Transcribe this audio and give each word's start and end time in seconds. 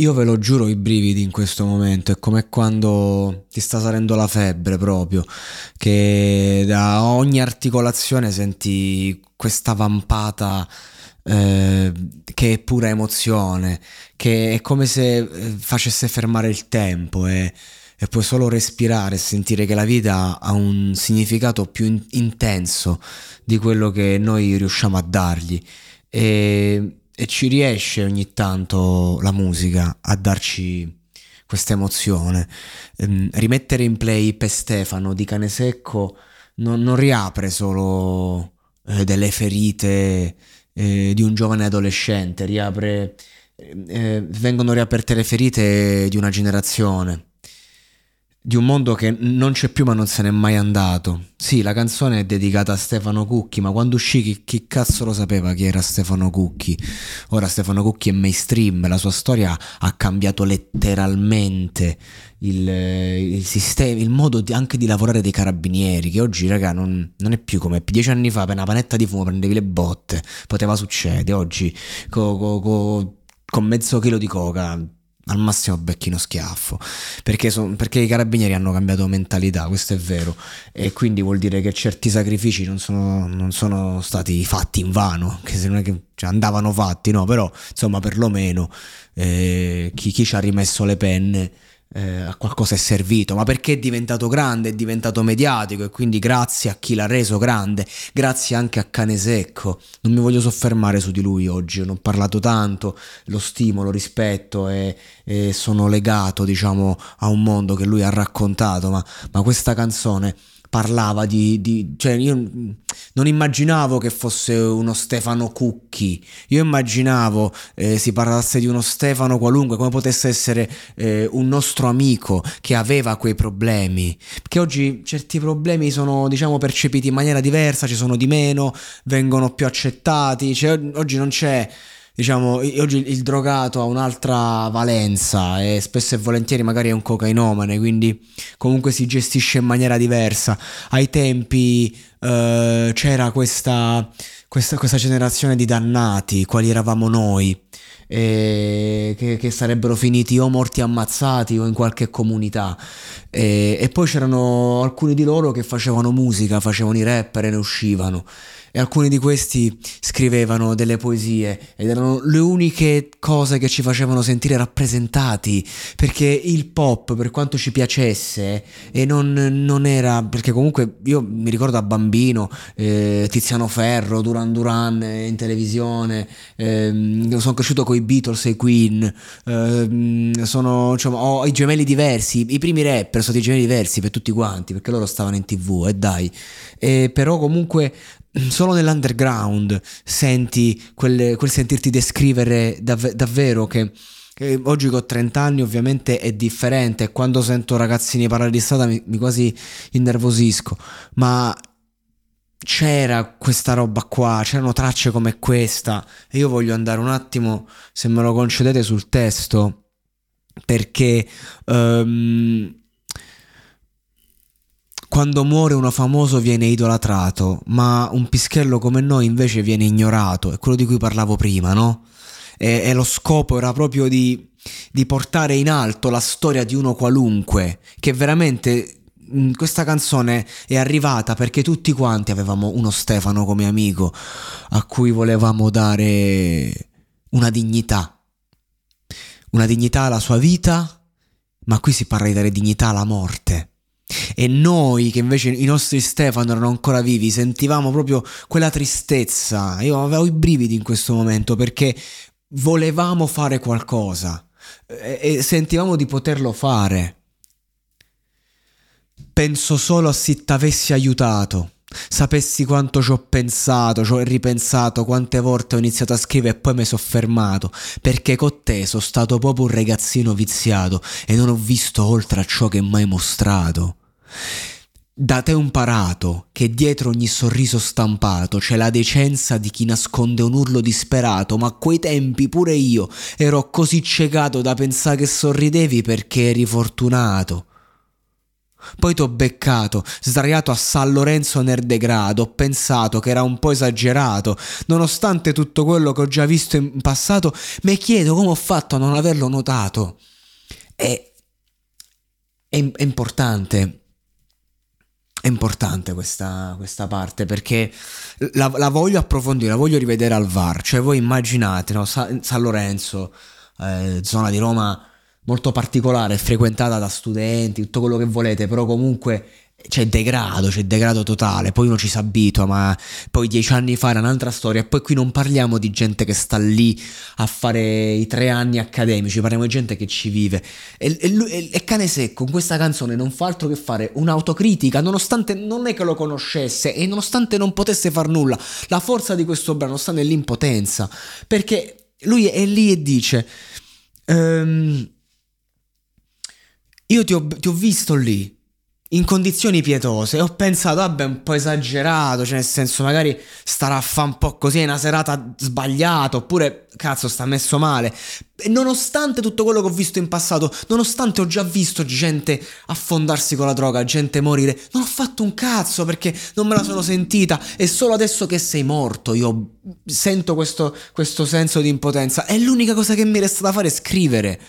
Io 0.00 0.14
ve 0.14 0.24
lo 0.24 0.38
giuro 0.38 0.66
i 0.66 0.76
brividi 0.76 1.20
in 1.22 1.30
questo 1.30 1.66
momento, 1.66 2.10
è 2.10 2.18
come 2.18 2.48
quando 2.48 3.44
ti 3.50 3.60
sta 3.60 3.78
salendo 3.78 4.14
la 4.14 4.26
febbre 4.26 4.78
proprio, 4.78 5.22
che 5.76 6.64
da 6.66 7.02
ogni 7.02 7.38
articolazione 7.38 8.32
senti 8.32 9.20
questa 9.36 9.74
vampata 9.74 10.66
eh, 11.22 11.92
che 12.32 12.52
è 12.54 12.58
pura 12.60 12.88
emozione, 12.88 13.78
che 14.16 14.54
è 14.54 14.62
come 14.62 14.86
se 14.86 15.18
eh, 15.18 15.26
facesse 15.58 16.08
fermare 16.08 16.48
il 16.48 16.68
tempo 16.68 17.26
e, 17.26 17.52
e 17.98 18.06
puoi 18.06 18.22
solo 18.22 18.48
respirare 18.48 19.16
e 19.16 19.18
sentire 19.18 19.66
che 19.66 19.74
la 19.74 19.84
vita 19.84 20.40
ha 20.40 20.52
un 20.52 20.94
significato 20.94 21.66
più 21.66 21.84
in- 21.84 22.02
intenso 22.12 23.02
di 23.44 23.58
quello 23.58 23.90
che 23.90 24.16
noi 24.18 24.56
riusciamo 24.56 24.96
a 24.96 25.02
dargli. 25.02 25.62
E, 26.08 26.99
e 27.20 27.26
ci 27.26 27.48
riesce 27.48 28.02
ogni 28.02 28.32
tanto 28.32 29.18
la 29.20 29.30
musica 29.30 29.98
a 30.00 30.16
darci 30.16 31.00
questa 31.46 31.74
emozione. 31.74 32.48
Ehm, 32.96 33.28
rimettere 33.32 33.84
in 33.84 33.98
play 33.98 34.32
per 34.32 34.48
Stefano 34.48 35.12
di 35.12 35.26
Cane 35.26 35.48
Secco 35.48 36.16
non, 36.56 36.80
non 36.80 36.96
riapre 36.96 37.50
solo 37.50 38.54
eh, 38.86 39.04
delle 39.04 39.30
ferite 39.30 40.34
eh, 40.72 41.12
di 41.14 41.20
un 41.20 41.34
giovane 41.34 41.66
adolescente, 41.66 42.46
riapre, 42.46 43.16
eh, 43.54 44.24
vengono 44.26 44.72
riaperte 44.72 45.14
le 45.14 45.24
ferite 45.24 46.08
di 46.08 46.16
una 46.16 46.30
generazione 46.30 47.29
di 48.42 48.56
un 48.56 48.64
mondo 48.64 48.94
che 48.94 49.14
non 49.18 49.52
c'è 49.52 49.68
più 49.68 49.84
ma 49.84 49.92
non 49.92 50.06
se 50.06 50.22
n'è 50.22 50.30
mai 50.30 50.56
andato. 50.56 51.24
Sì, 51.36 51.60
la 51.60 51.74
canzone 51.74 52.20
è 52.20 52.24
dedicata 52.24 52.72
a 52.72 52.76
Stefano 52.76 53.26
Cucchi, 53.26 53.60
ma 53.60 53.70
quando 53.70 53.96
uscì 53.96 54.22
chi, 54.22 54.42
chi, 54.44 54.66
cazzo 54.66 55.04
lo 55.04 55.12
sapeva 55.12 55.52
chi 55.52 55.64
era 55.64 55.82
Stefano 55.82 56.30
Cucchi? 56.30 56.78
Ora 57.30 57.48
Stefano 57.48 57.82
Cucchi 57.82 58.08
è 58.08 58.12
mainstream, 58.12 58.86
la 58.88 58.96
sua 58.96 59.10
storia 59.10 59.56
ha 59.78 59.92
cambiato 59.92 60.44
letteralmente 60.44 61.98
il, 62.38 62.66
il 62.68 63.44
sistema, 63.44 64.00
il 64.00 64.10
modo 64.10 64.40
di, 64.40 64.54
anche 64.54 64.78
di 64.78 64.86
lavorare 64.86 65.20
dei 65.20 65.32
carabinieri, 65.32 66.10
che 66.10 66.20
oggi, 66.20 66.46
raga, 66.48 66.72
non, 66.72 67.12
non, 67.18 67.32
è 67.32 67.38
più 67.38 67.58
come 67.58 67.82
dieci 67.84 68.10
anni 68.10 68.30
fa, 68.30 68.46
per 68.46 68.54
una 68.54 68.64
panetta 68.64 68.96
di 68.96 69.06
fumo 69.06 69.24
prendevi 69.24 69.52
le 69.52 69.62
botte, 69.62 70.22
poteva 70.46 70.76
succedere, 70.76 71.32
oggi 71.32 71.74
co, 72.08 72.36
co, 72.38 72.60
co, 72.60 73.16
con 73.44 73.64
mezzo 73.64 73.98
chilo 73.98 74.16
di 74.16 74.26
coca 74.26 74.78
al 75.30 75.38
massimo 75.38 75.76
becchi 75.76 76.08
uno 76.08 76.18
schiaffo. 76.18 76.78
Perché, 77.22 77.50
son, 77.50 77.76
perché, 77.76 78.00
i 78.00 78.06
carabinieri 78.06 78.54
hanno 78.54 78.72
cambiato 78.72 79.06
mentalità 79.06 79.66
questo 79.66 79.94
è 79.94 79.96
vero. 79.96 80.36
E 80.72 80.92
quindi 80.92 81.22
vuol 81.22 81.38
dire 81.38 81.60
che 81.60 81.72
certi 81.72 82.10
sacrifici 82.10 82.64
non 82.64 82.78
sono, 82.78 83.26
non 83.26 83.52
sono 83.52 84.00
stati 84.00 84.44
fatti 84.44 84.80
in 84.80 84.90
vano. 84.90 85.40
Che 85.42 85.56
se 85.56 85.68
non 85.68 85.78
è 85.78 85.82
che 85.82 86.02
cioè, 86.14 86.28
andavano 86.28 86.70
fatti 86.70 87.12
no 87.12 87.24
però 87.24 87.50
insomma 87.70 87.98
perlomeno 87.98 88.68
eh, 89.14 89.90
chi, 89.94 90.10
chi 90.10 90.26
ci 90.26 90.36
ha 90.36 90.38
rimesso 90.38 90.84
le 90.84 90.98
penne 90.98 91.50
eh, 91.92 92.20
a 92.20 92.34
qualcosa 92.36 92.74
è 92.74 92.78
servito, 92.78 93.34
ma 93.34 93.44
perché 93.44 93.72
è 93.72 93.78
diventato 93.78 94.28
grande, 94.28 94.68
è 94.68 94.72
diventato 94.74 95.22
mediatico 95.22 95.84
e 95.84 95.90
quindi 95.90 96.18
grazie 96.18 96.70
a 96.70 96.76
chi 96.78 96.94
l'ha 96.94 97.06
reso 97.06 97.38
grande, 97.38 97.84
grazie 98.12 98.56
anche 98.56 98.78
a 98.78 98.84
Cane 98.84 99.16
Secco. 99.16 99.80
Non 100.02 100.12
mi 100.12 100.20
voglio 100.20 100.40
soffermare 100.40 101.00
su 101.00 101.10
di 101.10 101.20
lui 101.20 101.48
oggi, 101.48 101.80
non 101.80 101.90
ho 101.90 101.98
parlato 102.00 102.38
tanto, 102.38 102.96
lo 103.26 103.38
stimolo, 103.38 103.90
rispetto 103.90 104.68
e, 104.68 104.96
e 105.24 105.52
sono 105.52 105.88
legato 105.88 106.44
diciamo 106.44 106.96
a 107.18 107.28
un 107.28 107.42
mondo 107.42 107.74
che 107.74 107.84
lui 107.84 108.02
ha 108.02 108.10
raccontato, 108.10 108.90
ma, 108.90 109.04
ma 109.32 109.42
questa 109.42 109.74
canzone 109.74 110.36
parlava 110.70 111.26
di, 111.26 111.60
di, 111.60 111.94
cioè 111.96 112.12
io 112.12 112.34
non 113.12 113.26
immaginavo 113.26 113.98
che 113.98 114.08
fosse 114.08 114.54
uno 114.54 114.94
Stefano 114.94 115.50
Cucchi. 115.50 116.24
Io 116.48 116.62
immaginavo 116.62 117.52
eh, 117.74 117.98
si 117.98 118.12
parlasse 118.12 118.60
di 118.60 118.66
uno 118.66 118.80
Stefano 118.80 119.36
qualunque 119.36 119.76
come 119.76 119.90
potesse 119.90 120.28
essere 120.28 120.70
eh, 120.94 121.28
un 121.32 121.48
nostro 121.48 121.88
amico 121.88 122.42
che 122.60 122.76
aveva 122.76 123.16
quei 123.16 123.34
problemi. 123.34 124.16
Perché 124.34 124.60
oggi 124.60 125.02
certi 125.04 125.40
problemi 125.40 125.90
sono 125.90 126.28
diciamo 126.28 126.56
percepiti 126.58 127.08
in 127.08 127.14
maniera 127.14 127.40
diversa 127.40 127.88
ci 127.88 127.96
sono 127.96 128.16
di 128.16 128.28
meno 128.28 128.72
vengono 129.04 129.52
più 129.52 129.66
accettati 129.66 130.54
cioè, 130.54 130.78
oggi 130.94 131.16
non 131.16 131.28
c'è 131.28 131.68
diciamo, 132.14 132.54
oggi 132.56 133.10
il 133.10 133.22
drogato 133.22 133.80
ha 133.80 133.84
un'altra 133.84 134.68
valenza 134.68 135.62
e 135.62 135.80
spesso 135.80 136.14
e 136.14 136.18
volentieri 136.18 136.62
magari 136.62 136.88
è 136.88 136.92
un 136.92 137.02
cocainomane, 137.02 137.78
quindi 137.78 138.20
comunque 138.56 138.92
si 138.92 139.06
gestisce 139.06 139.58
in 139.58 139.64
maniera 139.64 139.96
diversa. 139.96 140.58
Ai 140.90 141.10
tempi 141.10 141.96
eh, 142.20 142.90
c'era 142.94 143.30
questa, 143.30 144.08
questa, 144.48 144.76
questa 144.76 144.96
generazione 144.96 145.56
di 145.56 145.64
dannati, 145.64 146.44
quali 146.44 146.70
eravamo 146.70 147.08
noi. 147.08 147.58
Che, 148.10 149.14
che, 149.38 149.50
sarebbero 149.52 149.94
finiti 149.94 150.36
o 150.40 150.48
morti 150.48 150.80
ammazzati 150.80 151.56
o 151.58 151.64
in 151.64 151.72
qualche 151.72 152.10
comunità 152.10 152.76
e, 153.30 153.78
e 153.80 153.88
poi 153.88 154.06
c'erano 154.06 154.82
alcuni 154.82 155.14
di 155.14 155.22
loro 155.22 155.52
che 155.52 155.62
facevano 155.62 156.10
musica, 156.10 156.60
facevano 156.60 156.98
i 156.98 157.02
rapper 157.02 157.46
e 157.46 157.50
ne 157.50 157.56
uscivano. 157.56 158.24
E 158.72 158.78
alcuni 158.78 159.08
di 159.08 159.18
questi 159.18 159.76
scrivevano 159.98 160.76
delle 160.76 160.96
poesie 160.96 161.58
ed 161.74 161.88
erano 161.88 162.20
le 162.22 162.38
uniche 162.38 163.08
cose 163.18 163.58
che 163.58 163.68
ci 163.68 163.82
facevano 163.82 164.22
sentire 164.22 164.56
rappresentati 164.56 165.66
perché 165.96 166.26
il 166.26 166.66
pop 166.66 167.16
per 167.16 167.32
quanto 167.32 167.58
ci 167.58 167.72
piacesse 167.72 168.62
e 168.92 169.04
non, 169.04 169.32
non 169.32 169.86
era 169.86 170.22
perché 170.22 170.52
comunque 170.52 170.98
io 171.04 171.20
mi 171.20 171.50
ricordo 171.50 171.72
da 171.72 171.82
bambino 171.82 172.48
eh, 172.76 173.26
Tiziano 173.28 173.66
Ferro, 173.66 174.20
Duran 174.20 174.52
Duran 174.52 175.02
eh, 175.02 175.26
in 175.26 175.34
televisione 175.34 176.28
eh, 176.54 177.26
sono 177.38 177.54
cresciuto 177.54 177.82
con 177.82 177.96
i 177.96 178.00
Beatles 178.02 178.46
e 178.46 178.50
i 178.50 178.56
Queen 178.56 179.14
eh, 179.46 180.44
sono 180.44 180.92
diciamo, 180.92 181.16
ho 181.16 181.44
i 181.44 181.50
gemelli 181.50 181.82
diversi 181.82 182.46
i 182.48 182.58
primi 182.58 182.82
rapper 182.82 183.19
sono 183.22 183.38
i 183.38 183.40
gemelli 183.40 183.66
diversi 183.66 184.00
per 184.00 184.10
tutti 184.10 184.30
quanti 184.30 184.72
perché 184.72 184.90
loro 184.90 185.06
stavano 185.06 185.36
in 185.36 185.44
tv 185.44 185.86
e 185.88 185.94
dai. 185.94 186.30
Però 186.78 187.38
comunque 187.38 187.92
solo 188.48 188.72
nell'underground 188.72 189.80
senti 190.04 190.80
quelle, 190.94 191.36
quel 191.36 191.50
sentirti 191.50 191.90
descrivere 191.90 192.78
dav- 192.80 193.12
davvero 193.12 193.66
che, 193.66 193.90
che, 194.34 194.60
oggi 194.64 194.88
che 194.88 194.96
ho 194.96 195.04
30 195.04 195.40
anni 195.40 195.62
ovviamente 195.62 196.18
è 196.18 196.32
differente. 196.32 197.04
E 197.04 197.12
quando 197.12 197.42
sento 197.42 197.76
ragazzini 197.76 198.28
parlare 198.28 198.50
di 198.50 198.60
strada 198.60 198.86
mi, 198.86 199.02
mi 199.06 199.18
quasi 199.18 199.54
innervosisco. 199.92 200.76
Ma 201.14 201.54
c'era 202.62 203.24
questa 203.24 203.72
roba 203.74 204.04
qua, 204.04 204.42
c'erano 204.44 204.72
tracce 204.72 205.10
come 205.10 205.38
questa. 205.38 206.06
E 206.30 206.38
io 206.38 206.48
voglio 206.48 206.74
andare 206.74 207.00
un 207.00 207.08
attimo, 207.08 207.66
se 207.92 208.08
me 208.08 208.22
lo 208.22 208.32
concedete, 208.32 208.82
sul 208.82 209.08
testo 209.08 209.84
perché 210.64 211.26
um, 211.66 212.79
quando 215.10 215.44
muore 215.44 215.74
uno 215.74 215.90
famoso 215.90 216.38
viene 216.38 216.66
idolatrato, 216.66 217.62
ma 217.66 218.08
un 218.12 218.28
pischello 218.28 218.78
come 218.78 219.00
noi 219.00 219.26
invece 219.26 219.60
viene 219.60 219.82
ignorato, 219.82 220.52
è 220.52 220.58
quello 220.60 220.76
di 220.76 220.86
cui 220.86 220.98
parlavo 220.98 221.34
prima, 221.34 221.72
no? 221.72 222.04
E, 222.56 222.82
e 222.84 222.92
lo 222.92 223.02
scopo 223.02 223.58
era 223.58 223.72
proprio 223.72 224.06
di, 224.06 224.48
di 224.92 225.06
portare 225.06 225.56
in 225.56 225.68
alto 225.68 226.10
la 226.10 226.20
storia 226.20 226.62
di 226.62 226.76
uno 226.76 226.94
qualunque, 226.94 227.80
che 227.98 228.12
veramente 228.12 229.00
mm, 229.34 229.50
questa 229.54 229.82
canzone 229.82 230.46
è 230.68 230.76
arrivata 230.76 231.34
perché 231.34 231.64
tutti 231.64 231.90
quanti 231.90 232.30
avevamo 232.30 232.68
uno 232.68 232.92
Stefano 232.92 233.44
come 233.44 233.66
amico 233.66 234.14
a 234.68 234.84
cui 234.84 235.10
volevamo 235.10 235.70
dare 235.70 236.90
una 237.30 237.50
dignità. 237.50 238.16
Una 239.50 239.66
dignità 239.66 240.02
alla 240.02 240.20
sua 240.20 240.36
vita, 240.36 241.02
ma 241.64 241.80
qui 241.80 241.90
si 241.90 242.04
parla 242.04 242.28
di 242.28 242.32
dare 242.32 242.52
dignità 242.52 242.90
alla 242.90 243.04
morte. 243.04 243.69
E 244.34 244.46
noi, 244.48 245.10
che 245.10 245.20
invece 245.20 245.50
i 245.50 245.64
nostri 245.64 246.00
Stefano 246.00 246.52
erano 246.52 246.68
ancora 246.68 247.00
vivi, 247.00 247.30
sentivamo 247.30 247.90
proprio 247.90 248.22
quella 248.48 248.70
tristezza. 248.70 249.80
Io 249.82 250.02
avevo 250.02 250.26
i 250.26 250.32
brividi 250.32 250.74
in 250.74 250.82
questo 250.82 251.14
momento 251.14 251.56
perché 251.56 251.94
volevamo 252.54 253.26
fare 253.26 253.58
qualcosa 253.58 254.44
e 254.86 255.42
sentivamo 255.42 255.96
di 255.96 256.06
poterlo 256.06 256.52
fare. 256.52 257.16
Penso 259.32 259.76
solo 259.76 260.08
a 260.08 260.12
se 260.12 260.44
t'avessi 260.44 260.92
aiutato. 260.92 261.72
Sapessi 262.08 262.64
quanto 262.64 263.02
ci 263.02 263.10
ho 263.10 263.18
pensato, 263.18 264.04
ci 264.04 264.12
ho 264.12 264.18
ripensato, 264.18 265.04
quante 265.04 265.40
volte 265.40 265.74
ho 265.74 265.78
iniziato 265.78 266.12
a 266.12 266.16
scrivere 266.16 266.56
e 266.56 266.60
poi 266.60 266.74
mi 266.74 266.84
sono 266.84 267.02
fermato, 267.04 267.72
perché 268.00 268.36
con 268.36 268.62
te 268.62 268.86
sono 268.86 269.02
stato 269.02 269.38
proprio 269.38 269.64
un 269.64 269.72
ragazzino 269.72 270.32
viziato 270.32 271.02
e 271.26 271.34
non 271.34 271.48
ho 271.48 271.56
visto 271.56 272.04
oltre 272.04 272.40
a 272.40 272.44
ciò 272.44 272.68
che 272.68 272.80
mai 272.80 273.06
mostrato. 273.06 273.96
Da 275.22 275.42
te 275.42 275.52
ho 275.52 275.58
imparato 275.58 276.46
che 276.50 276.70
dietro 276.70 277.10
ogni 277.10 277.26
sorriso 277.26 277.78
stampato 277.78 278.56
c'è 278.56 278.76
la 278.76 278.88
decenza 278.88 279.58
di 279.58 279.68
chi 279.68 279.84
nasconde 279.84 280.40
un 280.40 280.54
urlo 280.54 280.80
disperato, 280.80 281.58
ma 281.58 281.66
a 281.66 281.72
quei 281.72 281.98
tempi 281.98 282.48
pure 282.48 282.72
io 282.72 283.06
ero 283.36 283.68
così 283.68 284.02
ciecato 284.02 284.62
da 284.62 284.72
pensare 284.72 285.16
che 285.18 285.26
sorridevi 285.26 286.00
perché 286.00 286.48
eri 286.48 286.64
fortunato. 286.64 287.66
Poi 288.98 289.12
t'ho 289.12 289.28
beccato, 289.28 290.02
sdraiato 290.22 290.70
a 290.70 290.74
San 290.74 291.12
Lorenzo 291.12 291.60
nel 291.60 291.80
degrado, 291.80 292.44
ho 292.44 292.54
pensato 292.54 293.20
che 293.20 293.28
era 293.28 293.42
un 293.42 293.58
po' 293.58 293.72
esagerato, 293.72 294.56
nonostante 294.86 295.52
tutto 295.52 295.84
quello 295.84 296.12
che 296.12 296.22
ho 296.22 296.26
già 296.28 296.46
visto 296.46 296.78
in 296.78 296.98
passato, 297.02 297.52
mi 297.82 297.98
chiedo 297.98 298.34
come 298.34 298.48
ho 298.48 298.54
fatto 298.54 298.96
a 298.96 298.98
non 298.98 299.14
averlo 299.14 299.48
notato. 299.48 300.18
È, 300.94 301.32
è 302.70 302.76
importante 302.96 303.99
è 305.40 305.46
importante 305.46 306.12
questa, 306.12 306.74
questa 306.76 307.06
parte 307.06 307.46
perché 307.46 307.90
la, 308.52 308.70
la, 308.76 308.88
voglio 308.88 309.18
approfondire, 309.18 309.70
la 309.70 309.76
voglio 309.76 309.98
rivedere 309.98 310.34
al 310.34 310.46
VAR. 310.46 310.82
Cioè, 310.82 311.00
voi 311.00 311.16
immaginate, 311.16 311.92
no? 311.92 312.04
San, 312.04 312.42
San 312.42 312.60
Lorenzo, 312.60 313.32
eh, 313.78 314.20
zona 314.22 314.50
di 314.50 314.58
Roma 314.58 315.06
molto 315.44 315.72
particolare, 315.72 316.36
frequentata 316.36 316.98
da 316.98 317.08
studenti, 317.08 317.82
tutto 317.82 318.00
quello 318.00 318.16
che 318.16 318.24
volete, 318.24 318.68
però 318.68 318.84
comunque 318.84 319.46
c'è 319.88 320.06
degrado, 320.06 320.68
c'è 320.68 320.84
degrado 320.84 321.22
totale, 321.22 321.72
poi 321.72 321.86
uno 321.86 321.98
ci 321.98 322.08
si 322.08 322.16
abitua, 322.18 322.66
ma 322.66 322.96
poi 323.30 323.48
dieci 323.48 323.72
anni 323.72 323.96
fa 323.96 324.10
era 324.10 324.20
un'altra 324.20 324.50
storia, 324.50 324.80
e 324.80 324.84
poi 324.84 325.00
qui 325.00 325.14
non 325.14 325.30
parliamo 325.32 325.78
di 325.78 325.90
gente 325.90 326.24
che 326.24 326.34
sta 326.34 326.58
lì 326.58 327.00
a 327.36 327.46
fare 327.46 328.12
i 328.12 328.26
tre 328.26 328.48
anni 328.50 328.78
accademici, 328.78 329.40
parliamo 329.40 329.64
di 329.64 329.70
gente 329.70 329.96
che 329.96 330.06
ci 330.06 330.28
vive. 330.28 330.62
E, 330.98 331.16
e, 331.20 331.68
e 331.72 331.84
Cane 331.84 332.06
Secco 332.06 332.44
in 332.44 332.50
questa 332.50 332.76
canzone 332.76 333.16
non 333.16 333.30
fa 333.30 333.46
altro 333.46 333.68
che 333.68 333.76
fare 333.76 334.10
un'autocritica, 334.14 335.00
nonostante 335.00 335.54
non 335.54 335.86
è 335.86 335.94
che 335.94 336.04
lo 336.04 336.14
conoscesse 336.14 336.94
e 336.94 337.06
nonostante 337.06 337.58
non 337.58 337.72
potesse 337.72 338.10
far 338.10 338.28
nulla. 338.28 338.58
La 338.88 339.00
forza 339.00 339.34
di 339.34 339.44
questo 339.44 339.74
brano 339.74 339.96
sta 339.96 340.12
nell'impotenza, 340.12 341.10
perché 341.46 342.12
lui 342.20 342.46
è 342.46 342.64
lì 342.64 342.90
e 342.90 343.02
dice... 343.02 343.46
Um, 344.26 345.10
io 347.06 347.24
ti 347.24 347.32
ho, 347.32 347.44
ti 347.44 347.66
ho 347.66 347.72
visto 347.72 348.14
lì, 348.14 348.56
in 349.12 349.24
condizioni 349.24 349.82
pietose 349.82 350.40
ho 350.40 350.48
pensato, 350.54 350.96
vabbè, 350.96 351.24
un 351.24 351.42
po' 351.42 351.54
esagerato, 351.54 352.44
cioè 352.44 352.54
nel 352.54 352.64
senso 352.64 353.02
magari 353.02 353.36
starà 353.64 353.96
a 353.96 354.00
fare 354.00 354.28
un 354.28 354.38
po' 354.38 354.56
così, 354.56 354.78
è 354.78 354.84
una 354.84 354.98
serata 354.98 355.52
sbagliata, 355.56 356.36
oppure 356.36 356.86
cazzo 356.94 357.26
sta 357.26 357.44
messo 357.44 357.78
male. 357.78 358.14
E 358.56 358.68
nonostante 358.68 359.40
tutto 359.40 359.64
quello 359.64 359.80
che 359.80 359.88
ho 359.88 359.92
visto 359.92 360.20
in 360.20 360.28
passato, 360.28 360.72
nonostante 360.88 361.40
ho 361.40 361.46
già 361.48 361.64
visto 361.64 362.04
gente 362.04 362.64
affondarsi 362.86 363.56
con 363.56 363.66
la 363.66 363.72
droga, 363.72 364.04
gente 364.04 364.40
morire, 364.40 364.78
non 364.92 365.02
ho 365.02 365.06
fatto 365.06 365.42
un 365.42 365.54
cazzo 365.54 366.04
perché 366.04 366.32
non 366.54 366.68
me 366.68 366.76
la 366.76 366.84
sono 366.84 367.02
sentita 367.02 367.60
e 367.76 367.88
solo 367.88 368.14
adesso 368.14 368.46
che 368.46 368.58
sei 368.58 368.84
morto 368.84 369.34
io 369.34 369.78
sento 370.04 370.54
questo, 370.54 370.96
questo 371.12 371.44
senso 371.46 371.80
di 371.80 371.88
impotenza. 371.88 372.46
E 372.46 372.60
l'unica 372.60 372.94
cosa 372.94 373.14
che 373.14 373.24
mi 373.24 373.40
resta 373.40 373.62
da 373.62 373.72
fare 373.72 373.88
è 373.88 373.90
scrivere. 373.90 374.60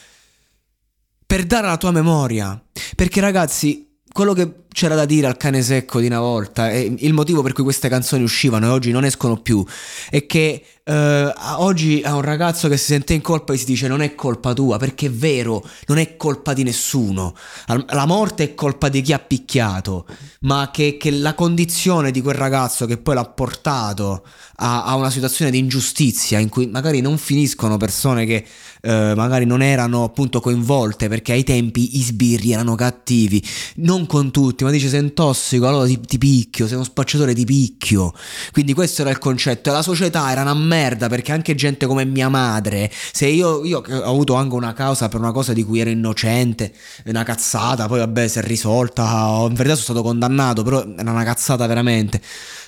Per 1.28 1.46
dare 1.46 1.68
alla 1.68 1.78
tua 1.78 1.92
memoria. 1.92 2.62
Perché 2.96 3.22
ragazzi, 3.22 3.91
quello 4.12 4.34
che 4.34 4.62
c'era 4.74 4.96
da 4.96 5.06
dire 5.06 5.28
al 5.28 5.38
cane 5.38 5.62
secco 5.62 6.00
di 6.00 6.08
una 6.08 6.20
volta 6.20 6.70
e 6.70 6.94
il 7.00 7.14
motivo 7.14 7.42
per 7.42 7.54
cui 7.54 7.64
queste 7.64 7.90
canzoni 7.90 8.24
uscivano 8.24 8.68
e 8.68 8.70
oggi 8.70 8.92
non 8.92 9.04
escono 9.04 9.38
più 9.38 9.66
è 10.10 10.26
che 10.26 10.64
eh, 10.84 11.34
oggi 11.58 12.02
a 12.04 12.16
un 12.16 12.22
ragazzo 12.22 12.68
che 12.68 12.78
si 12.78 12.86
sente 12.86 13.14
in 13.14 13.22
colpa 13.22 13.54
e 13.54 13.58
si 13.58 13.66
dice 13.66 13.88
non 13.88 14.02
è 14.02 14.16
colpa 14.16 14.54
tua 14.54 14.78
perché 14.78 15.08
è 15.08 15.12
vero 15.12 15.64
non 15.88 15.98
è 15.98 16.16
colpa 16.18 16.54
di 16.54 16.64
nessuno. 16.64 17.36
La 17.68 18.06
morte 18.06 18.44
è 18.44 18.54
colpa 18.56 18.90
di 18.90 19.02
chi 19.02 19.14
ha 19.14 19.20
picchiato 19.20 20.06
ma 20.42 20.70
che, 20.72 20.98
che 20.98 21.12
la 21.12 21.34
condizione 21.36 22.12
di 22.12 22.22
quel 22.22 22.36
ragazzo 22.36 22.86
che 22.86 22.98
poi 22.98 23.16
l'ha 23.16 23.26
portato 23.26 24.26
a, 24.62 24.84
a 24.84 24.96
una 24.96 25.10
situazione 25.10 25.50
di 25.52 25.58
ingiustizia 25.58 26.38
in 26.40 26.50
cui 26.50 26.68
magari 26.68 27.02
non 27.02 27.18
finiscono 27.18 27.78
persone 27.78 28.26
che 28.26 28.46
eh, 28.82 29.14
magari 29.16 29.46
non 29.46 29.62
erano 29.62 30.04
appunto 30.04 30.40
coinvolte 30.40 31.08
perché 31.08 31.34
ai 31.34 31.44
tempi 31.44 31.98
i 31.98 32.02
sbirri 32.02 32.52
erano 32.52 32.76
cattivi, 32.76 33.44
non 33.78 34.06
con 34.06 34.32
tutti, 34.32 34.64
ma 34.64 34.72
dice 34.72 34.88
sei 34.88 35.02
un 35.02 35.14
tossico, 35.14 35.68
allora 35.68 35.86
ti, 35.86 36.00
ti 36.00 36.18
picchio, 36.18 36.68
sei 36.68 36.76
uno 36.76 36.86
spacciatore 36.86 37.34
ti 37.34 37.46
picchio. 37.46 38.14
Quindi 38.52 38.74
questo 38.74 39.02
era 39.02 39.10
il 39.10 39.18
concetto 39.18 39.70
e 39.70 39.74
la 39.74 39.82
società 39.82 40.32
era 40.32 40.42
una 40.42 40.54
merda 40.54 41.08
perché 41.10 41.32
anche 41.32 41.56
gente 41.56 41.86
come 41.88 42.06
mia 42.06 42.30
madre, 42.30 42.92
se 43.12 43.28
io, 43.28 43.64
io 43.66 43.84
ho 43.86 44.04
avuto 44.04 44.36
anche 44.36 44.56
una 44.56 44.74
causa 44.74 45.10
per 45.10 45.20
una 45.20 45.32
cosa 45.32 45.54
di 45.54 45.64
cui 45.64 45.80
ero 45.80 45.90
innocente, 45.90 46.74
una 47.06 47.24
cazzata, 47.24 47.88
poi 47.88 48.00
vabbè 48.00 48.28
si 48.28 48.40
è 48.40 48.42
risolta, 48.44 49.04
in 49.48 49.54
verità 49.54 49.76
sono 49.76 49.96
stato 49.96 50.02
condannato, 50.04 50.64
però 50.64 50.86
era 50.98 51.12
una 51.12 51.24
cazzata 51.24 51.66
veramente. 51.66 52.22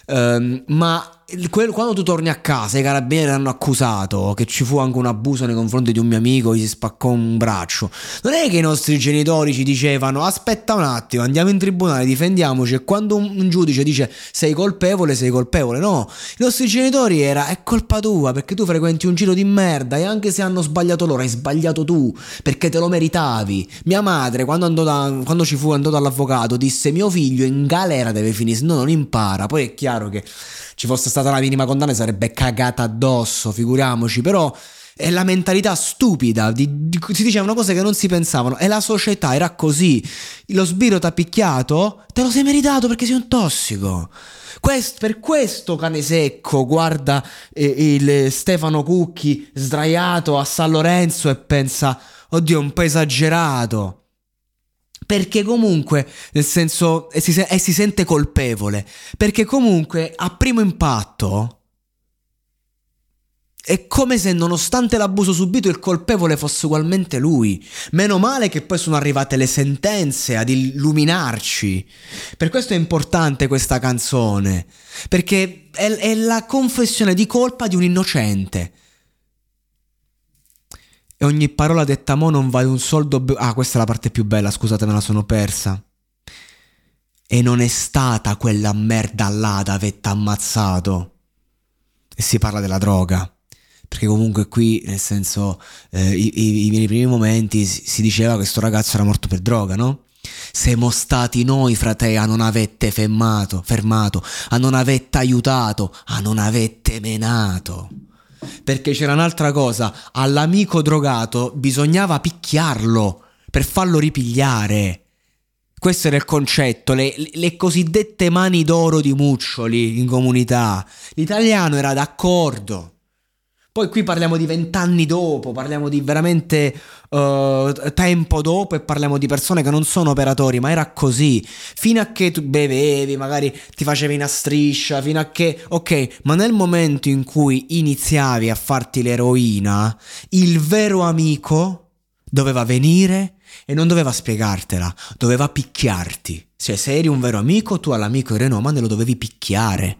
Um, 0.05 0.63
ma 0.67 1.23
quando 1.49 1.93
tu 1.93 2.03
torni 2.03 2.29
a 2.29 2.35
casa, 2.35 2.77
i 2.77 2.83
carabinieri 2.83 3.31
hanno 3.31 3.49
accusato 3.49 4.33
che 4.35 4.45
ci 4.45 4.63
fu 4.63 4.77
anche 4.77 4.97
un 4.97 5.05
abuso 5.05 5.45
nei 5.45 5.55
confronti 5.55 5.91
di 5.91 5.99
un 5.99 6.07
mio 6.07 6.17
amico, 6.17 6.55
gli 6.55 6.59
si 6.59 6.67
spaccò 6.67 7.09
un 7.09 7.37
braccio. 7.37 7.89
Non 8.23 8.33
è 8.33 8.49
che 8.49 8.57
i 8.57 8.61
nostri 8.61 8.99
genitori 8.99 9.53
ci 9.53 9.63
dicevano 9.63 10.23
aspetta 10.23 10.75
un 10.75 10.83
attimo, 10.83 11.23
andiamo 11.23 11.49
in 11.49 11.57
tribunale, 11.57 12.05
difendiamoci 12.05 12.75
e 12.75 12.83
quando 12.83 13.15
un, 13.15 13.49
giudice 13.49 13.83
dice 13.83 14.11
sei 14.31 14.53
colpevole, 14.53 15.15
sei 15.15 15.29
colpevole. 15.29 15.79
No, 15.79 16.07
i 16.37 16.43
nostri 16.43 16.67
genitori 16.67 17.21
era 17.21 17.47
è 17.47 17.63
colpa 17.63 17.99
tua 17.99 18.31
perché 18.31 18.53
tu 18.53 18.65
frequenti 18.65 19.07
un 19.07 19.15
giro 19.15 19.33
di 19.33 19.43
merda 19.43 19.97
e 19.97 20.03
anche 20.03 20.31
se 20.31 20.41
hanno 20.41 20.61
sbagliato 20.61 21.05
loro 21.05 21.21
hai 21.21 21.29
sbagliato 21.29 21.83
tu 21.83 22.13
perché 22.43 22.69
te 22.69 22.77
lo 22.77 22.89
meritavi. 22.89 23.69
Mia 23.85 24.01
madre 24.01 24.45
quando, 24.45 24.83
da, 24.83 25.21
quando 25.23 25.45
ci 25.45 25.55
fu 25.55 25.71
andato 25.71 25.95
all'avvocato 25.95 26.57
disse 26.57 26.91
mio 26.91 27.09
figlio 27.09 27.43
in 27.45 27.65
galera 27.65 28.11
deve 28.11 28.33
finire, 28.33 28.59
no 28.61 28.75
non 28.75 28.89
impara. 28.89 29.47
Poi 29.47 29.63
è 29.63 29.73
chiaro 29.73 29.92
che 30.09 30.23
ci 30.75 30.87
fosse 30.87 31.09
stata 31.09 31.31
la 31.31 31.39
minima 31.39 31.65
condanna 31.65 31.93
sarebbe 31.93 32.31
cagata 32.31 32.83
addosso, 32.83 33.51
figuriamoci, 33.51 34.21
però 34.21 34.55
è 34.95 35.09
la 35.09 35.23
mentalità 35.23 35.73
stupida, 35.75 36.51
di, 36.51 36.67
di, 36.87 36.99
si 37.11 37.23
dicevano 37.23 37.55
cose 37.55 37.73
che 37.73 37.81
non 37.81 37.95
si 37.95 38.07
pensavano 38.07 38.57
e 38.57 38.67
la 38.67 38.79
società 38.79 39.33
era 39.33 39.51
così. 39.51 40.03
Lo 40.47 40.65
sbirro 40.65 40.99
t'ha 40.99 41.11
picchiato, 41.11 42.03
te 42.13 42.21
lo 42.21 42.29
sei 42.29 42.43
meritato 42.43 42.87
perché 42.87 43.05
sei 43.05 43.15
un 43.15 43.27
tossico. 43.27 44.09
Quest, 44.59 44.99
per 44.99 45.19
questo 45.19 45.75
cane 45.75 46.01
secco 46.01 46.65
guarda 46.65 47.25
eh, 47.51 47.65
il 47.65 48.31
Stefano 48.31 48.83
Cucchi 48.83 49.49
sdraiato 49.53 50.37
a 50.37 50.45
San 50.45 50.71
Lorenzo 50.71 51.29
e 51.29 51.35
pensa, 51.35 51.99
oddio, 52.29 52.59
un 52.59 52.71
po' 52.71 52.83
esagerato. 52.83 54.02
Perché 55.05 55.43
comunque, 55.43 56.07
nel 56.31 56.45
senso, 56.45 57.09
e 57.11 57.19
si, 57.19 57.39
e 57.39 57.57
si 57.59 57.73
sente 57.73 58.05
colpevole. 58.05 58.85
Perché 59.17 59.45
comunque, 59.45 60.13
a 60.15 60.35
primo 60.35 60.61
impatto, 60.61 61.59
è 63.65 63.87
come 63.87 64.17
se 64.17 64.33
nonostante 64.33 64.97
l'abuso 64.97 65.31
subito 65.31 65.69
il 65.69 65.79
colpevole 65.79 66.35
fosse 66.35 66.65
ugualmente 66.65 67.17
lui. 67.17 67.65
Meno 67.91 68.19
male 68.19 68.49
che 68.49 68.61
poi 68.61 68.77
sono 68.77 68.97
arrivate 68.97 69.37
le 69.37 69.47
sentenze 69.47 70.35
ad 70.35 70.49
illuminarci. 70.49 71.87
Per 72.35 72.49
questo 72.49 72.73
è 72.73 72.75
importante 72.75 73.47
questa 73.47 73.79
canzone, 73.79 74.65
perché 75.07 75.69
è, 75.71 75.89
è 75.89 76.13
la 76.13 76.45
confessione 76.45 77.13
di 77.13 77.25
colpa 77.25 77.67
di 77.67 77.77
un 77.77 77.83
innocente. 77.83 78.73
E 81.23 81.25
ogni 81.25 81.47
parola 81.47 81.85
detta 81.85 82.15
mo 82.15 82.29
non 82.29 82.49
vale 82.49 82.67
un 82.67 82.79
soldo. 82.79 83.21
Be- 83.21 83.35
ah, 83.37 83.53
questa 83.53 83.75
è 83.75 83.79
la 83.79 83.85
parte 83.85 84.09
più 84.09 84.25
bella, 84.25 84.51
scusate, 84.51 84.85
me 84.85 84.91
la 84.91 84.99
sono 84.99 85.23
persa. 85.23 85.81
E 87.25 87.41
non 87.41 87.61
è 87.61 87.67
stata 87.69 88.35
quella 88.35 88.73
merda 88.73 89.29
là 89.29 89.59
ad 89.59 89.69
avetta 89.69 90.09
ammazzato. 90.09 91.13
E 92.13 92.21
si 92.21 92.39
parla 92.39 92.59
della 92.59 92.77
droga. 92.77 93.33
Perché 93.87 94.05
comunque 94.05 94.49
qui, 94.49 94.83
nel 94.85 94.99
senso, 94.99 95.61
eh, 95.91 96.13
i, 96.13 96.65
i, 96.65 96.69
nei 96.71 96.87
primi 96.87 97.05
momenti 97.05 97.63
si, 97.63 97.83
si 97.85 98.01
diceva 98.01 98.31
che 98.31 98.39
questo 98.39 98.59
ragazzo 98.59 98.97
era 98.97 99.05
morto 99.05 99.29
per 99.29 99.39
droga, 99.39 99.75
no? 99.75 100.07
Siamo 100.51 100.89
stati 100.89 101.45
noi, 101.45 101.77
frate, 101.77 102.17
a 102.17 102.25
non 102.25 102.41
avette 102.41 102.91
fermato, 102.91 103.61
fermato, 103.65 104.21
a 104.49 104.57
non 104.57 104.73
avette 104.73 105.19
aiutato, 105.19 105.95
a 106.07 106.19
non 106.19 106.37
avette 106.37 106.99
menato. 106.99 107.87
Perché 108.63 108.91
c'era 108.91 109.13
un'altra 109.13 109.51
cosa, 109.51 109.93
all'amico 110.11 110.81
drogato 110.81 111.51
bisognava 111.55 112.19
picchiarlo 112.19 113.23
per 113.49 113.63
farlo 113.63 113.99
ripigliare. 113.99 115.03
Questo 115.77 116.07
era 116.07 116.15
il 116.15 116.23
concetto, 116.23 116.93
le, 116.93 117.13
le, 117.33 117.57
cosiddette 117.57 118.29
mani 118.29 118.63
d'oro 118.63 119.01
di 119.01 119.13
Muccioli 119.13 119.99
in 119.99 120.07
comunità. 120.07 120.87
L'italiano 121.15 121.75
era 121.75 121.93
d'accordo. 121.93 122.92
Poi 123.73 123.89
qui 123.89 124.03
parliamo 124.03 124.37
di 124.37 124.45
vent'anni 124.45 125.07
dopo, 125.07 125.51
parliamo 125.51 125.89
di 125.89 125.99
veramente 126.01 126.79
uh, 127.09 127.71
tempo 127.95 128.43
dopo 128.43 128.75
e 128.75 128.81
parliamo 128.81 129.17
di 129.17 129.25
persone 129.25 129.63
che 129.63 129.71
non 129.71 129.83
sono 129.83 130.11
operatori, 130.11 130.59
ma 130.59 130.69
era 130.69 130.91
così. 130.91 131.43
Fino 131.43 131.99
a 131.99 132.11
che 132.11 132.29
tu 132.29 132.43
bevevi, 132.43 133.17
magari 133.17 133.51
ti 133.75 133.83
facevi 133.83 134.13
una 134.13 134.27
striscia, 134.27 135.01
fino 135.01 135.19
a 135.19 135.31
che... 135.31 135.59
Ok, 135.69 136.19
ma 136.25 136.35
nel 136.35 136.53
momento 136.53 137.09
in 137.09 137.23
cui 137.23 137.79
iniziavi 137.79 138.51
a 138.51 138.55
farti 138.55 139.01
l'eroina, 139.01 139.97
il 140.29 140.59
vero 140.59 141.01
amico 141.01 141.93
doveva 142.23 142.63
venire 142.65 143.37
e 143.65 143.73
non 143.73 143.87
doveva 143.87 144.11
spiegartela, 144.11 144.93
doveva 145.17 145.49
picchiarti. 145.49 146.49
Cioè, 146.55 146.75
se 146.75 146.95
eri 146.95 147.07
un 147.07 147.19
vero 147.19 147.39
amico, 147.39 147.79
tu 147.79 147.89
all'amico 147.89 148.35
Renomane 148.37 148.79
lo 148.79 148.87
dovevi 148.87 149.15
picchiare 149.15 149.97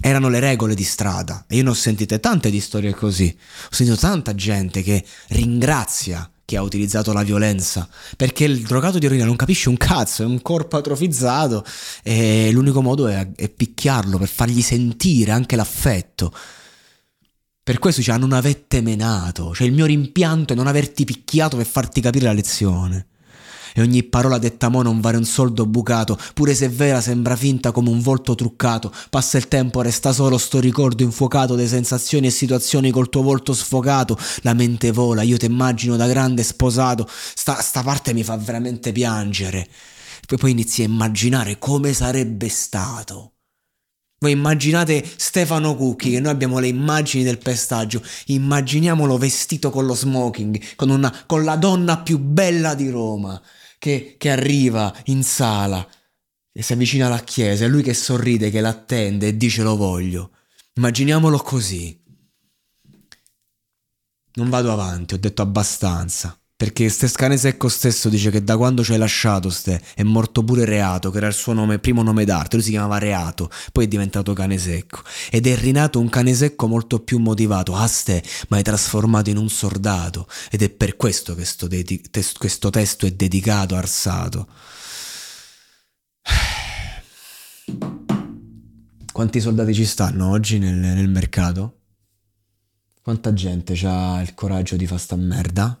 erano 0.00 0.28
le 0.28 0.40
regole 0.40 0.74
di 0.74 0.84
strada. 0.84 1.44
E 1.46 1.56
io 1.56 1.62
ne 1.62 1.70
ho 1.70 1.74
sentite 1.74 2.20
tante 2.20 2.50
di 2.50 2.60
storie 2.60 2.94
così. 2.94 3.36
Ho 3.36 3.74
sentito 3.74 3.98
tanta 3.98 4.34
gente 4.34 4.82
che 4.82 5.04
ringrazia 5.28 6.28
chi 6.44 6.56
ha 6.56 6.62
utilizzato 6.62 7.12
la 7.12 7.22
violenza, 7.22 7.88
perché 8.16 8.44
il 8.44 8.62
drogato 8.62 8.98
di 8.98 9.06
eroina 9.06 9.24
non 9.24 9.36
capisce 9.36 9.68
un 9.68 9.76
cazzo, 9.76 10.24
è 10.24 10.26
un 10.26 10.42
corpo 10.42 10.76
atrofizzato 10.76 11.64
e 12.02 12.50
l'unico 12.50 12.82
modo 12.82 13.06
è, 13.06 13.30
è 13.36 13.48
picchiarlo 13.48 14.18
per 14.18 14.26
fargli 14.26 14.60
sentire 14.60 15.30
anche 15.30 15.54
l'affetto. 15.54 16.34
Per 17.62 17.78
questo 17.78 18.02
cioè, 18.02 18.18
non 18.18 18.32
avete 18.32 18.80
menato, 18.80 19.54
cioè 19.54 19.68
il 19.68 19.72
mio 19.72 19.86
rimpianto 19.86 20.54
è 20.54 20.56
non 20.56 20.66
averti 20.66 21.04
picchiato 21.04 21.56
per 21.56 21.66
farti 21.66 22.00
capire 22.00 22.24
la 22.24 22.32
lezione 22.32 23.06
e 23.74 23.80
ogni 23.80 24.02
parola 24.02 24.38
detta 24.38 24.68
mo 24.68 24.82
non 24.82 25.00
vale 25.00 25.16
un 25.16 25.24
soldo 25.24 25.66
bucato, 25.66 26.18
pure 26.34 26.54
se 26.54 26.68
vera 26.68 27.00
sembra 27.00 27.36
finta 27.36 27.72
come 27.72 27.90
un 27.90 28.00
volto 28.00 28.34
truccato. 28.34 28.92
Passa 29.08 29.38
il 29.38 29.48
tempo, 29.48 29.82
resta 29.82 30.12
solo 30.12 30.38
sto 30.38 30.60
ricordo 30.60 31.02
infuocato 31.02 31.54
de 31.54 31.66
sensazioni 31.66 32.26
e 32.26 32.30
situazioni 32.30 32.90
col 32.90 33.08
tuo 33.08 33.22
volto 33.22 33.52
sfocato. 33.52 34.18
La 34.42 34.54
mente 34.54 34.90
vola, 34.92 35.22
io 35.22 35.36
ti 35.36 35.46
immagino 35.46 35.96
da 35.96 36.06
grande 36.06 36.42
sposato. 36.42 37.08
Sta, 37.08 37.60
sta 37.60 37.82
parte 37.82 38.12
mi 38.12 38.24
fa 38.24 38.36
veramente 38.36 38.92
piangere. 38.92 39.68
Poi, 40.26 40.38
poi 40.38 40.50
inizi 40.52 40.82
a 40.82 40.86
immaginare 40.86 41.58
come 41.58 41.92
sarebbe 41.92 42.48
stato. 42.48 43.32
Voi 44.22 44.32
immaginate 44.32 45.02
Stefano 45.16 45.74
Cucchi, 45.74 46.10
che 46.10 46.20
noi 46.20 46.30
abbiamo 46.30 46.58
le 46.58 46.68
immagini 46.68 47.24
del 47.24 47.38
pestaggio, 47.38 48.02
immaginiamolo 48.26 49.16
vestito 49.16 49.70
con 49.70 49.86
lo 49.86 49.94
smoking, 49.94 50.74
con, 50.76 50.90
una, 50.90 51.24
con 51.26 51.42
la 51.42 51.56
donna 51.56 51.98
più 52.00 52.18
bella 52.18 52.74
di 52.74 52.90
Roma 52.90 53.40
che, 53.80 54.16
che 54.18 54.30
arriva 54.30 54.94
in 55.06 55.24
sala 55.24 55.88
e 56.52 56.62
si 56.62 56.74
avvicina 56.74 57.06
alla 57.06 57.24
chiesa, 57.24 57.64
è 57.64 57.68
lui 57.68 57.82
che 57.82 57.94
sorride, 57.94 58.50
che 58.50 58.60
l'attende 58.60 59.28
e 59.28 59.36
dice 59.36 59.62
lo 59.62 59.74
voglio. 59.74 60.32
Immaginiamolo 60.74 61.38
così. 61.38 61.98
Non 64.34 64.50
vado 64.50 64.70
avanti, 64.70 65.14
ho 65.14 65.18
detto 65.18 65.40
abbastanza. 65.40 66.39
Perché 66.60 66.90
ste 66.90 67.08
Cane 67.08 67.38
Secco 67.38 67.70
stesso 67.70 68.10
dice 68.10 68.30
che 68.30 68.44
da 68.44 68.58
quando 68.58 68.84
ci 68.84 68.92
hai 68.92 68.98
lasciato 68.98 69.48
ste 69.48 69.80
è 69.94 70.02
morto 70.02 70.44
pure 70.44 70.66
Reato, 70.66 71.10
che 71.10 71.16
era 71.16 71.28
il 71.28 71.32
suo 71.32 71.54
nome, 71.54 71.78
primo 71.78 72.02
nome 72.02 72.26
d'arte, 72.26 72.56
lui 72.56 72.64
si 72.66 72.72
chiamava 72.72 72.98
Reato, 72.98 73.48
poi 73.72 73.86
è 73.86 73.88
diventato 73.88 74.34
Cane 74.34 74.58
Secco. 74.58 75.00
Ed 75.30 75.46
è 75.46 75.56
rinato 75.56 75.98
un 75.98 76.10
Cane 76.10 76.34
Secco 76.34 76.66
molto 76.66 77.00
più 77.00 77.16
motivato, 77.16 77.74
ah 77.74 77.86
ste, 77.86 78.22
ma 78.48 78.58
è 78.58 78.62
trasformato 78.62 79.30
in 79.30 79.38
un 79.38 79.48
soldato. 79.48 80.28
Ed 80.50 80.60
è 80.60 80.68
per 80.68 80.96
questo 80.96 81.34
che 81.34 81.46
dedi- 81.66 82.02
tes- 82.10 82.34
questo 82.34 82.68
testo 82.68 83.06
è 83.06 83.10
dedicato 83.12 83.74
a 83.74 83.78
Arsato. 83.78 84.46
Quanti 89.10 89.40
soldati 89.40 89.72
ci 89.72 89.86
stanno 89.86 90.28
oggi 90.28 90.58
nel, 90.58 90.74
nel 90.74 91.08
mercato? 91.08 91.78
Quanta 93.00 93.32
gente 93.32 93.72
ha 93.84 94.20
il 94.20 94.34
coraggio 94.34 94.76
di 94.76 94.86
fare 94.86 95.00
sta 95.00 95.16
merda? 95.16 95.80